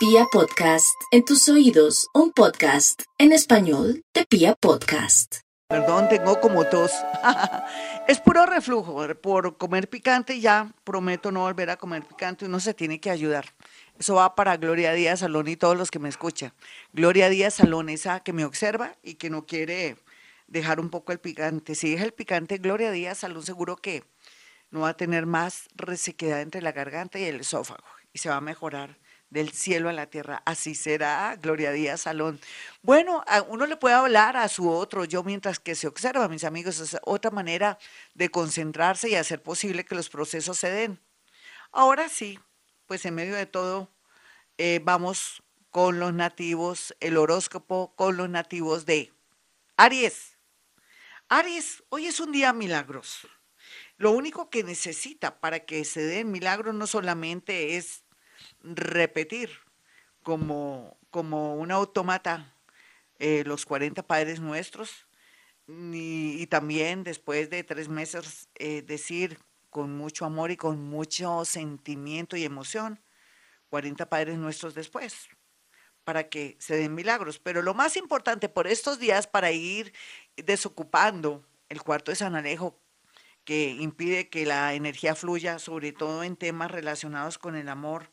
[0.00, 5.40] Pia Podcast, en tus oídos, un podcast en español de Pia Podcast.
[5.68, 6.90] Perdón, tengo como tos.
[8.08, 9.06] es puro reflujo.
[9.20, 12.46] Por comer picante ya prometo no volver a comer picante.
[12.46, 13.52] Uno se tiene que ayudar.
[13.98, 16.54] Eso va para Gloria Díaz Salón y todos los que me escuchan.
[16.94, 19.98] Gloria Díaz Salón, esa que me observa y que no quiere
[20.46, 21.74] dejar un poco el picante.
[21.74, 24.02] Si deja el picante, Gloria Díaz Salón seguro que
[24.70, 28.36] no va a tener más resequedad entre la garganta y el esófago y se va
[28.36, 28.98] a mejorar
[29.30, 30.42] del cielo a la tierra.
[30.44, 32.40] Así será, Gloria Díaz Salón.
[32.82, 36.80] Bueno, uno le puede hablar a su otro yo mientras que se observa, mis amigos,
[36.80, 37.78] es otra manera
[38.14, 41.00] de concentrarse y hacer posible que los procesos se den.
[41.72, 42.38] Ahora sí,
[42.86, 43.88] pues en medio de todo,
[44.58, 49.12] eh, vamos con los nativos, el horóscopo con los nativos de
[49.76, 50.36] Aries.
[51.28, 53.28] Aries, hoy es un día milagroso.
[53.96, 58.02] Lo único que necesita para que se den milagros no solamente es
[58.62, 59.50] repetir
[60.22, 62.54] como, como un automata
[63.18, 65.06] eh, los 40 Padres Nuestros
[65.66, 69.38] y, también después de tres meses eh, decir
[69.70, 73.00] con mucho amor y con mucho sentimiento y emoción
[73.68, 75.28] 40 Padres Nuestros después
[76.04, 77.38] para que se den milagros.
[77.38, 79.92] Pero lo más importante por estos días para ir
[80.36, 82.76] desocupando el cuarto de San Alejo,
[83.44, 88.10] que impide que la energía fluya, sobre todo en temas relacionados con el amor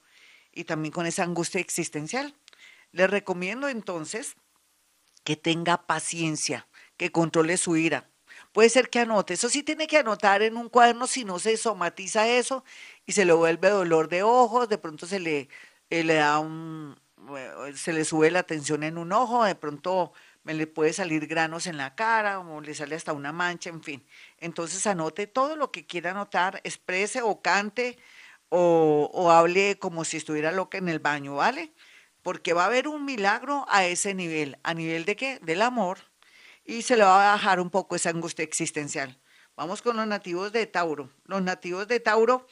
[0.57, 2.33] y también con esa angustia existencial.
[2.91, 4.35] Le recomiendo entonces
[5.23, 8.09] que tenga paciencia, que controle su ira.
[8.53, 11.57] Puede ser que anote, eso sí tiene que anotar en un cuaderno si no se
[11.57, 12.63] somatiza eso
[13.05, 15.49] y se le vuelve dolor de ojos, de pronto se le,
[15.89, 16.99] eh, le da un,
[17.75, 20.13] se le sube la tensión en un ojo, de pronto
[20.43, 23.83] me le puede salir granos en la cara o le sale hasta una mancha, en
[23.83, 24.05] fin.
[24.39, 27.97] Entonces anote todo lo que quiera anotar, exprese o cante
[28.49, 31.73] o, hable como si estuviera loca en el baño, ¿vale?
[32.21, 34.57] Porque va a haber un milagro a ese nivel.
[34.63, 35.39] ¿A nivel de qué?
[35.41, 35.99] Del amor.
[36.65, 39.19] Y se le va a bajar un poco esa angustia existencial.
[39.55, 41.09] Vamos con los nativos de Tauro.
[41.23, 42.47] Los nativos de Tauro,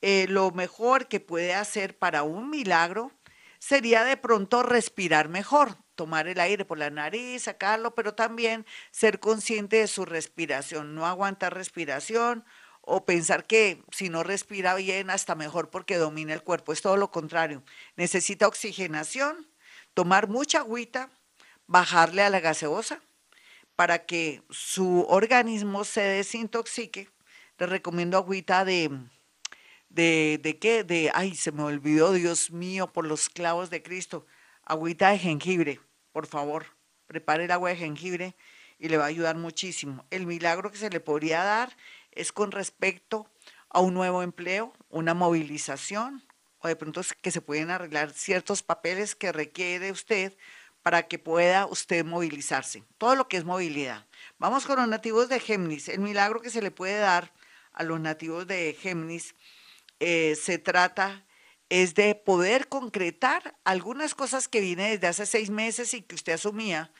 [0.00, 3.12] eh, lo mejor que puede hacer para un milagro
[3.58, 9.20] sería de pronto respirar mejor, tomar el aire por la nariz, sacarlo, pero también ser
[9.20, 12.44] consciente de su respiración, no aguantar respiración
[12.90, 16.72] o pensar que si no respira bien, hasta mejor porque domina el cuerpo.
[16.72, 17.62] Es todo lo contrario.
[17.96, 19.46] Necesita oxigenación,
[19.92, 21.10] tomar mucha agüita,
[21.66, 23.02] bajarle a la gaseosa
[23.76, 27.10] para que su organismo se desintoxique.
[27.58, 28.90] Le recomiendo agüita de,
[29.90, 34.26] de, de qué, de, ay, se me olvidó, Dios mío, por los clavos de Cristo.
[34.64, 35.80] Agüita de jengibre,
[36.12, 36.66] por favor.
[37.06, 38.34] Prepare el agua de jengibre
[38.78, 40.06] y le va a ayudar muchísimo.
[40.10, 41.76] El milagro que se le podría dar
[42.18, 43.30] es con respecto
[43.70, 46.24] a un nuevo empleo, una movilización,
[46.58, 50.36] o de pronto que se pueden arreglar ciertos papeles que requiere usted
[50.82, 52.82] para que pueda usted movilizarse.
[52.98, 54.06] Todo lo que es movilidad.
[54.38, 55.88] Vamos con los nativos de Géminis.
[55.88, 57.32] El milagro que se le puede dar
[57.72, 59.34] a los nativos de Géminis
[60.00, 61.24] eh, se trata
[61.68, 66.32] es de poder concretar algunas cosas que viene desde hace seis meses y que usted
[66.32, 66.90] asumía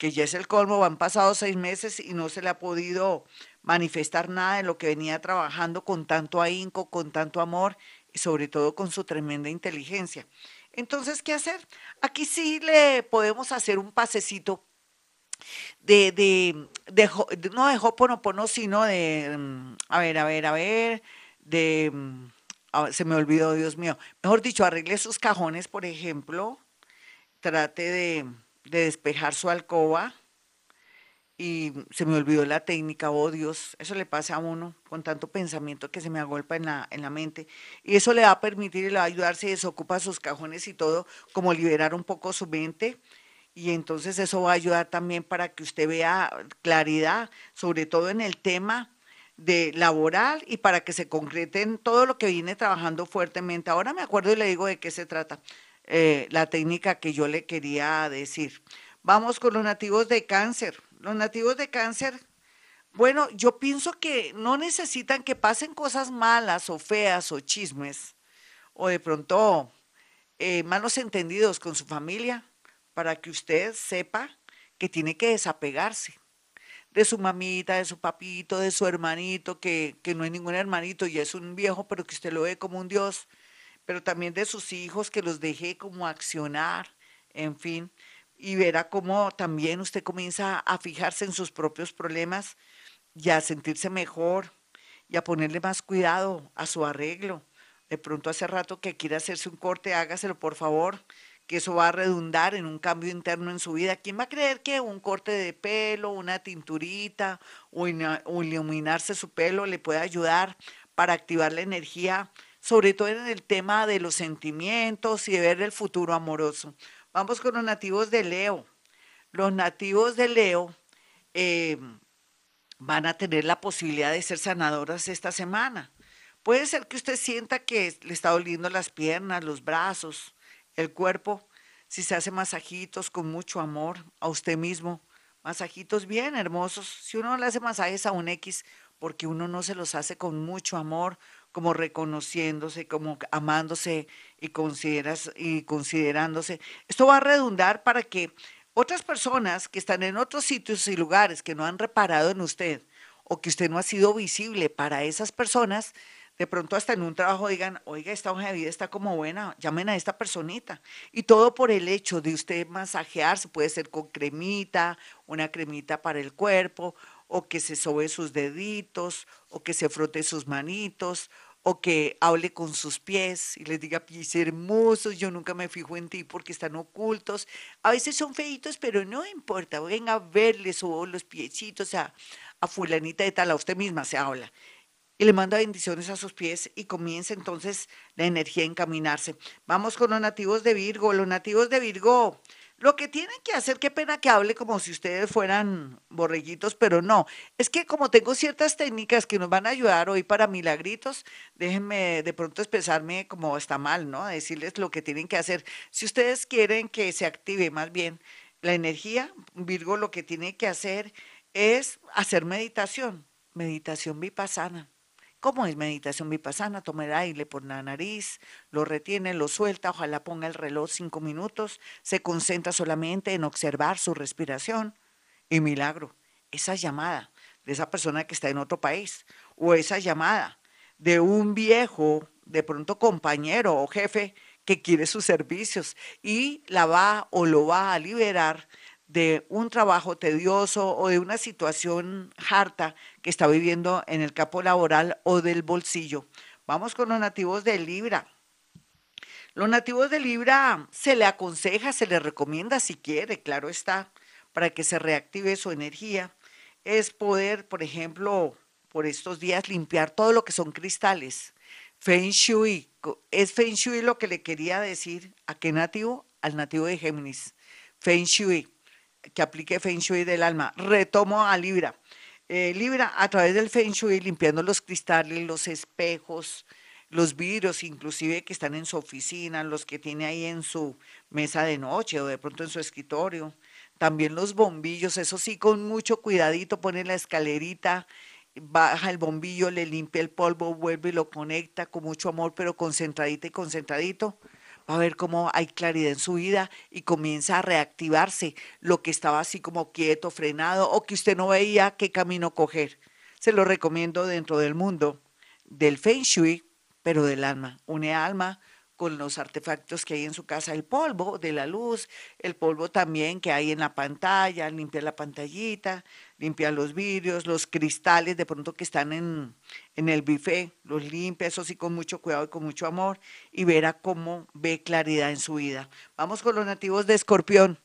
[0.00, 3.26] que ya es el colmo, han pasado seis meses y no se le ha podido
[3.62, 7.76] manifestar nada de lo que venía trabajando con tanto ahínco, con tanto amor
[8.12, 10.26] y sobre todo con su tremenda inteligencia.
[10.72, 11.66] Entonces, ¿qué hacer?
[12.00, 14.64] Aquí sí le podemos hacer un pasecito
[15.80, 21.02] de, de, de, no de Hoponopono, sino de, mm, a ver, a ver, a ver,
[21.40, 22.28] de, mm,
[22.92, 26.58] se me olvidó, Dios mío, mejor dicho, arregle sus cajones, por ejemplo,
[27.40, 28.26] trate de
[28.64, 30.14] de despejar su alcoba
[31.40, 35.28] y se me olvidó la técnica, oh Dios, eso le pasa a uno con tanto
[35.28, 37.46] pensamiento que se me agolpa en la, en la mente
[37.82, 40.68] y eso le va a permitir y le va a ayudar si desocupa sus cajones
[40.68, 43.00] y todo, como liberar un poco su mente
[43.54, 46.30] y entonces eso va a ayudar también para que usted vea
[46.60, 48.94] claridad, sobre todo en el tema
[49.38, 53.70] de laboral y para que se concrete en todo lo que viene trabajando fuertemente.
[53.70, 55.40] Ahora me acuerdo y le digo de qué se trata.
[55.84, 58.62] Eh, la técnica que yo le quería decir.
[59.02, 60.82] Vamos con los nativos de cáncer.
[61.00, 62.14] Los nativos de cáncer,
[62.92, 68.14] bueno, yo pienso que no necesitan que pasen cosas malas o feas o chismes
[68.74, 69.72] o de pronto
[70.38, 72.44] eh, malos entendidos con su familia
[72.94, 74.30] para que usted sepa
[74.78, 76.18] que tiene que desapegarse
[76.90, 81.06] de su mamita, de su papito, de su hermanito, que, que no es ningún hermanito
[81.06, 83.26] y es un viejo, pero que usted lo ve como un Dios
[83.90, 86.86] pero también de sus hijos, que los deje como accionar,
[87.32, 87.90] en fin,
[88.40, 92.56] y verá cómo también usted comienza a fijarse en sus propios problemas
[93.14, 94.52] y a sentirse mejor
[95.08, 97.42] y a ponerle más cuidado a su arreglo.
[97.88, 101.04] De pronto hace rato que quiere hacerse un corte, hágaselo por favor,
[101.48, 103.96] que eso va a redundar en un cambio interno en su vida.
[103.96, 107.40] ¿Quién va a creer que un corte de pelo, una tinturita
[107.72, 110.56] o, iluminarse su pelo le puede ayudar
[110.94, 115.60] para activar la energía, sobre todo en el tema de los sentimientos y de ver
[115.60, 116.76] el futuro amoroso?
[117.12, 118.66] Vamos con los nativos de Leo.
[119.32, 120.74] Los nativos de Leo
[121.34, 121.76] eh,
[122.78, 125.90] van a tener la posibilidad de ser sanadoras esta semana.
[126.44, 130.36] Puede ser que usted sienta que le está doliendo las piernas, los brazos,
[130.76, 131.48] el cuerpo,
[131.88, 135.00] si se hace masajitos con mucho amor a usted mismo,
[135.42, 136.86] masajitos bien hermosos.
[136.86, 138.64] Si uno le hace masajes a un X,
[139.00, 141.18] porque uno no se los hace con mucho amor,
[141.52, 144.06] como reconociéndose, como amándose
[144.40, 146.60] y, consideras, y considerándose.
[146.88, 148.32] Esto va a redundar para que
[148.74, 152.82] otras personas que están en otros sitios y lugares que no han reparado en usted
[153.24, 155.94] o que usted no ha sido visible para esas personas,
[156.40, 159.54] de pronto hasta en un trabajo digan, oiga, esta hoja de vida está como buena,
[159.58, 160.80] llamen a esta personita.
[161.12, 166.18] Y todo por el hecho de usted masajearse, puede ser con cremita, una cremita para
[166.18, 166.94] el cuerpo,
[167.30, 171.30] o que se sobe sus deditos, o que se frote sus manitos,
[171.62, 175.96] o que hable con sus pies y les diga pies hermosos, yo nunca me fijo
[175.96, 177.46] en ti porque están ocultos.
[177.82, 182.12] A veces son feitos, pero no importa, venga a verles o los piecitos a,
[182.60, 184.50] a fulanita de tal, a usted misma se habla
[185.20, 189.36] y le manda bendiciones a sus pies y comienza entonces la energía a encaminarse.
[189.66, 191.12] Vamos con los nativos de Virgo.
[191.12, 192.40] Los nativos de Virgo,
[192.80, 197.02] lo que tienen que hacer, qué pena que hable como si ustedes fueran borreguitos, pero
[197.02, 197.26] no.
[197.58, 202.22] Es que como tengo ciertas técnicas que nos van a ayudar hoy para milagritos, déjenme
[202.22, 204.24] de pronto expresarme como está mal, ¿no?
[204.26, 205.64] Decirles lo que tienen que hacer.
[205.90, 208.18] Si ustedes quieren que se active más bien
[208.62, 211.12] la energía, Virgo lo que tiene que hacer
[211.52, 214.88] es hacer meditación, meditación vipassana
[215.40, 216.82] ¿Cómo es meditación vipassana?
[216.82, 218.40] Toma el aire por la nariz,
[218.70, 223.96] lo retiene, lo suelta, ojalá ponga el reloj cinco minutos, se concentra solamente en observar
[223.96, 224.98] su respiración
[225.48, 226.14] y milagro,
[226.50, 227.32] esa llamada
[227.64, 229.24] de esa persona que está en otro país
[229.56, 230.58] o esa llamada
[230.98, 234.34] de un viejo, de pronto compañero o jefe
[234.66, 238.68] que quiere sus servicios y la va o lo va a liberar
[239.12, 244.62] de un trabajo tedioso o de una situación harta que está viviendo en el campo
[244.62, 246.28] laboral o del bolsillo.
[246.66, 248.28] Vamos con los nativos de Libra.
[249.54, 254.12] Los nativos de Libra se le aconseja, se le recomienda si quiere, claro está,
[254.52, 256.32] para que se reactive su energía,
[256.84, 258.56] es poder, por ejemplo,
[258.88, 261.52] por estos días limpiar todo lo que son cristales.
[261.98, 262.88] Feng Shui,
[263.32, 267.54] es Feng Shui lo que le quería decir a qué nativo, al nativo de Géminis.
[267.98, 268.68] Feng Shui
[269.34, 270.72] que aplique Feng Shui del alma.
[270.76, 271.94] Retomo a Libra.
[272.48, 276.66] Eh, Libra, a través del Feng Shui, limpiando los cristales, los espejos,
[277.08, 280.96] los vidrios, inclusive que están en su oficina, los que tiene ahí en su
[281.28, 283.54] mesa de noche o de pronto en su escritorio.
[283.98, 288.06] También los bombillos, eso sí, con mucho cuidadito, pone la escalerita,
[288.54, 292.76] baja el bombillo, le limpia el polvo, vuelve y lo conecta con mucho amor, pero
[292.76, 294.38] concentradito y concentradito
[294.88, 299.10] va a ver cómo hay claridad en su vida y comienza a reactivarse lo que
[299.10, 302.98] estaba así como quieto, frenado o que usted no veía qué camino coger.
[303.38, 305.20] Se lo recomiendo dentro del mundo
[305.64, 306.64] del Feng Shui,
[307.02, 307.78] pero del alma.
[307.86, 308.60] Une alma
[309.00, 312.06] con los artefactos que hay en su casa, el polvo de la luz,
[312.38, 316.04] el polvo también que hay en la pantalla, limpia la pantallita,
[316.40, 319.54] limpia los vidrios, los cristales de pronto que están en,
[319.94, 323.20] en el buffet, los limpia, eso sí con mucho cuidado y con mucho amor,
[323.52, 325.90] y verá cómo ve claridad en su vida.
[326.16, 327.78] Vamos con los nativos de Escorpión.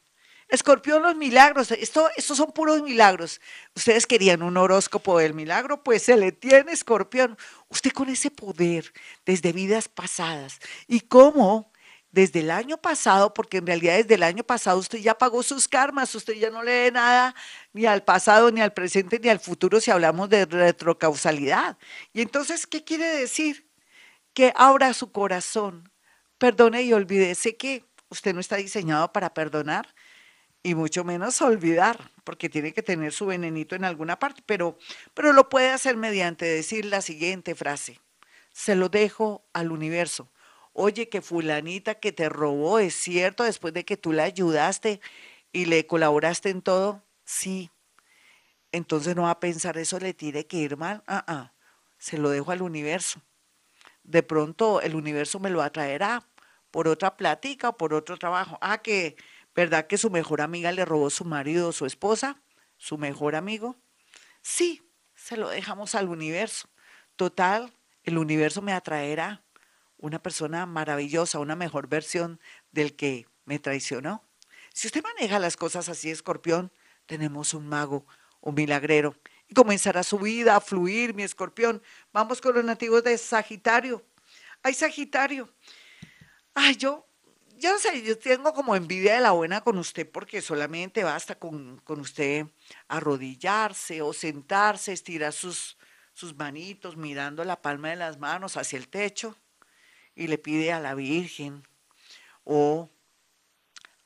[0.48, 3.42] Escorpión, los milagros, esto, estos son puros milagros.
[3.76, 7.38] Ustedes querían un horóscopo del milagro, pues se le tiene Escorpión.
[7.68, 8.94] Usted con ese poder
[9.26, 11.74] desde vidas pasadas y cómo
[12.16, 15.68] desde el año pasado, porque en realidad desde el año pasado usted ya pagó sus
[15.68, 17.36] karmas, usted ya no le dé nada
[17.74, 21.78] ni al pasado, ni al presente, ni al futuro si hablamos de retrocausalidad.
[22.14, 23.70] Y entonces, ¿qué quiere decir?
[24.34, 25.92] Que abra su corazón,
[26.38, 29.94] perdone y olvídese que usted no está diseñado para perdonar,
[30.64, 34.78] y mucho menos olvidar, porque tiene que tener su venenito en alguna parte, pero,
[35.14, 38.00] pero lo puede hacer mediante decir la siguiente frase,
[38.54, 40.30] se lo dejo al universo.
[40.78, 43.44] Oye, que fulanita que te robó, ¿es cierto?
[43.46, 45.00] Después de que tú la ayudaste
[45.54, 47.72] y le colaboraste en todo, sí.
[48.74, 51.02] Entonces no va a pensar eso, le tiene que ir mal.
[51.08, 51.54] Ah, ah,
[51.98, 53.22] se lo dejo al universo.
[54.04, 56.28] De pronto el universo me lo atraerá
[56.72, 58.58] por otra plática o por otro trabajo.
[58.62, 59.16] Ah, que
[59.56, 62.42] ¿Verdad que su mejor amiga le robó su marido o su esposa?
[62.76, 63.78] ¿Su mejor amigo?
[64.42, 64.84] Sí,
[65.16, 66.68] se lo dejamos al universo.
[67.16, 69.45] Total, el universo me atraerá
[70.06, 72.40] una persona maravillosa, una mejor versión
[72.72, 74.24] del que me traicionó.
[74.72, 76.72] Si usted maneja las cosas así, escorpión,
[77.08, 78.06] tenemos un mago,
[78.40, 79.16] un milagrero.
[79.48, 81.82] Y comenzará su vida a fluir, mi escorpión.
[82.14, 84.06] Vamos con los nativos de Sagitario.
[84.62, 85.50] Ay, Sagitario.
[86.54, 87.08] Ay, yo,
[87.58, 91.34] yo no sé, yo tengo como envidia de la buena con usted porque solamente basta
[91.34, 92.46] con, con usted
[92.88, 95.78] arrodillarse o sentarse, estirar sus,
[96.14, 99.36] sus manitos mirando la palma de las manos hacia el techo
[100.16, 101.64] y le pide a la Virgen
[102.44, 102.90] o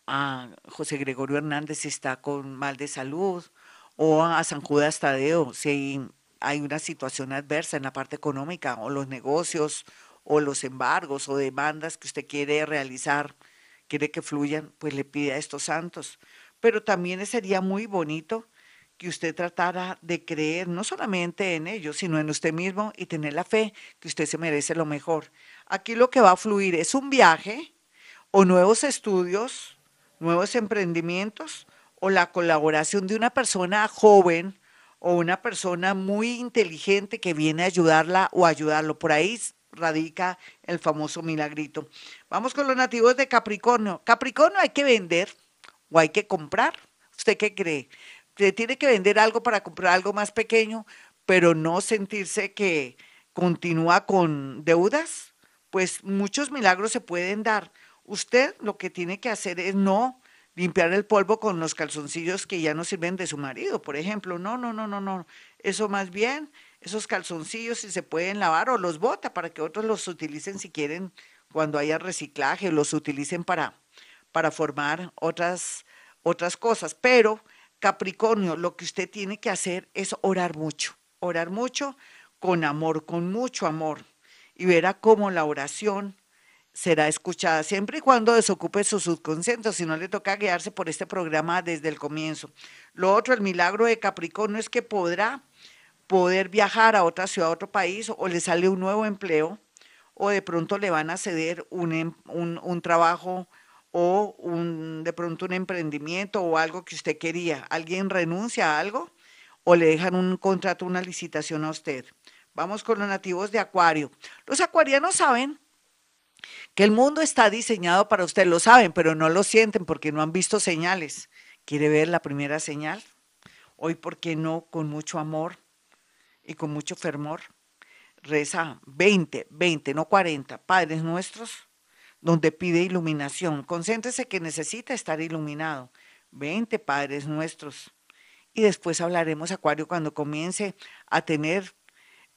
[0.08, 3.46] a José Gregorio Hernández si está con mal de salud
[3.96, 6.02] o a San Judas Tadeo si
[6.40, 9.86] hay una situación adversa en la parte económica o los negocios
[10.24, 13.36] o los embargos o demandas que usted quiere realizar,
[13.88, 16.20] quiere que fluyan, pues le pide a estos santos.
[16.60, 18.48] Pero también sería muy bonito
[18.98, 23.34] que usted tratara de creer no solamente en ellos, sino en usted mismo y tener
[23.34, 25.32] la fe que usted se merece lo mejor.
[25.70, 27.74] Aquí lo que va a fluir es un viaje
[28.32, 29.78] o nuevos estudios,
[30.20, 31.68] nuevos emprendimientos
[32.00, 34.60] o la colaboración de una persona joven
[34.98, 38.98] o una persona muy inteligente que viene a ayudarla o ayudarlo.
[38.98, 39.40] Por ahí
[39.72, 41.88] radica el famoso milagrito.
[42.30, 44.02] Vamos con los nativos de Capricornio.
[44.04, 45.30] Capricornio hay que vender
[45.92, 46.74] o hay que comprar.
[47.16, 47.90] ¿Usted qué cree?
[48.56, 50.86] tiene que vender algo para comprar algo más pequeño,
[51.26, 52.96] pero no sentirse que
[53.34, 55.34] continúa con deudas,
[55.70, 57.72] pues muchos milagros se pueden dar.
[58.04, 60.22] Usted lo que tiene que hacer es no
[60.56, 64.40] limpiar el polvo con los calzoncillos que ya no sirven de su marido, por ejemplo.
[64.40, 65.26] No, no, no, no, no.
[65.60, 69.86] Eso más bien, esos calzoncillos si se pueden lavar o los bota para que otros
[69.86, 71.14] los utilicen si quieren
[71.52, 73.74] cuando haya reciclaje, los utilicen para,
[74.32, 75.86] para formar otras,
[76.24, 76.94] otras cosas.
[76.94, 77.44] Pero
[77.80, 81.96] Capricornio, lo que usted tiene que hacer es orar mucho, orar mucho
[82.40, 84.04] con amor, con mucho amor,
[84.60, 86.16] y verá cómo la oración
[86.74, 91.08] será escuchada siempre y cuando desocupe su subconsciente, si no le toca guiarse por este
[91.08, 92.52] programa desde el comienzo.
[92.94, 95.44] Lo otro, el milagro de Capricornio es que podrá
[96.08, 99.60] poder viajar a otra ciudad, a otro país, o le sale un nuevo empleo,
[100.14, 103.48] o de pronto le van a ceder un, em, un, un trabajo
[103.92, 107.66] o un, de pronto un emprendimiento o algo que usted quería.
[107.70, 109.10] ¿Alguien renuncia a algo
[109.64, 112.06] o le dejan un contrato, una licitación a usted?
[112.54, 114.12] Vamos con los nativos de Acuario.
[114.46, 115.60] Los acuarianos saben
[116.76, 120.22] que el mundo está diseñado para usted, lo saben, pero no lo sienten porque no
[120.22, 121.30] han visto señales.
[121.66, 123.04] ¿Quiere ver la primera señal?
[123.76, 124.66] Hoy, ¿por qué no?
[124.70, 125.58] Con mucho amor
[126.44, 127.42] y con mucho fervor.
[128.22, 130.58] Reza 20, 20, no 40.
[130.66, 131.70] Padres nuestros
[132.22, 133.64] donde pide iluminación.
[133.64, 135.92] Concéntrese que necesita estar iluminado.
[136.32, 137.94] Veinte Padres nuestros.
[138.54, 140.76] Y después hablaremos, Acuario, cuando comience
[141.08, 141.74] a tener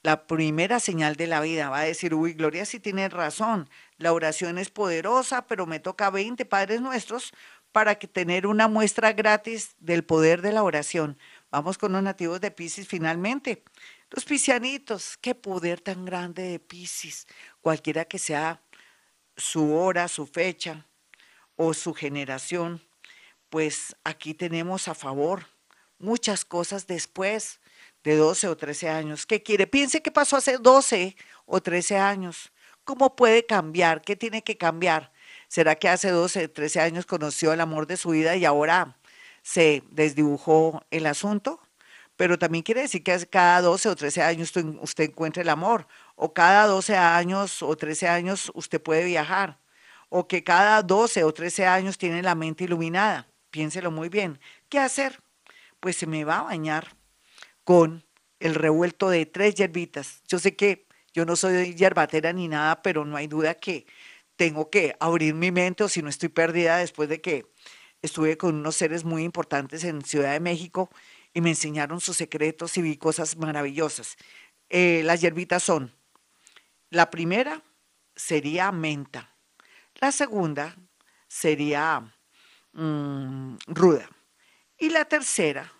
[0.03, 1.69] la primera señal de la vida.
[1.69, 3.69] Va a decir, uy, Gloria, si tiene razón.
[3.97, 7.33] La oración es poderosa, pero me toca 20 Padres nuestros
[7.71, 11.17] para que tener una muestra gratis del poder de la oración.
[11.49, 13.63] Vamos con los nativos de Pisces finalmente.
[14.11, 17.25] Los piscianitos, qué poder tan grande de Pisces.
[17.61, 18.61] Cualquiera que sea
[19.37, 20.85] su hora, su fecha
[21.55, 22.81] o su generación,
[23.49, 25.47] pues aquí tenemos a favor
[25.97, 27.59] muchas cosas después
[28.03, 29.25] de 12 o 13 años.
[29.25, 29.67] ¿Qué quiere?
[29.67, 32.51] Piense qué pasó hace 12 o 13 años.
[32.83, 34.01] ¿Cómo puede cambiar?
[34.01, 35.11] ¿Qué tiene que cambiar?
[35.47, 38.97] ¿Será que hace 12, o 13 años conoció el amor de su vida y ahora
[39.41, 41.61] se desdibujó el asunto?
[42.15, 46.33] Pero también quiere decir que cada 12 o 13 años usted encuentra el amor o
[46.33, 49.59] cada 12 años o 13 años usted puede viajar,
[50.09, 53.27] o que cada 12 o 13 años tiene la mente iluminada.
[53.49, 54.39] Piénselo muy bien.
[54.69, 55.21] ¿Qué hacer?
[55.79, 56.95] Pues se me va a bañar
[57.63, 58.05] con
[58.39, 60.21] el revuelto de tres hierbitas.
[60.27, 63.85] Yo sé que yo no soy hierbatera ni nada, pero no hay duda que
[64.35, 67.45] tengo que abrir mi mente o si no estoy perdida después de que
[68.01, 70.89] estuve con unos seres muy importantes en Ciudad de México
[71.33, 74.17] y me enseñaron sus secretos y vi cosas maravillosas.
[74.69, 75.93] Eh, las hierbitas son
[76.93, 77.63] la primera
[78.15, 79.35] sería menta.
[79.95, 80.75] La segunda
[81.27, 82.15] sería
[82.73, 84.07] mm, ruda.
[84.77, 85.73] Y la tercera,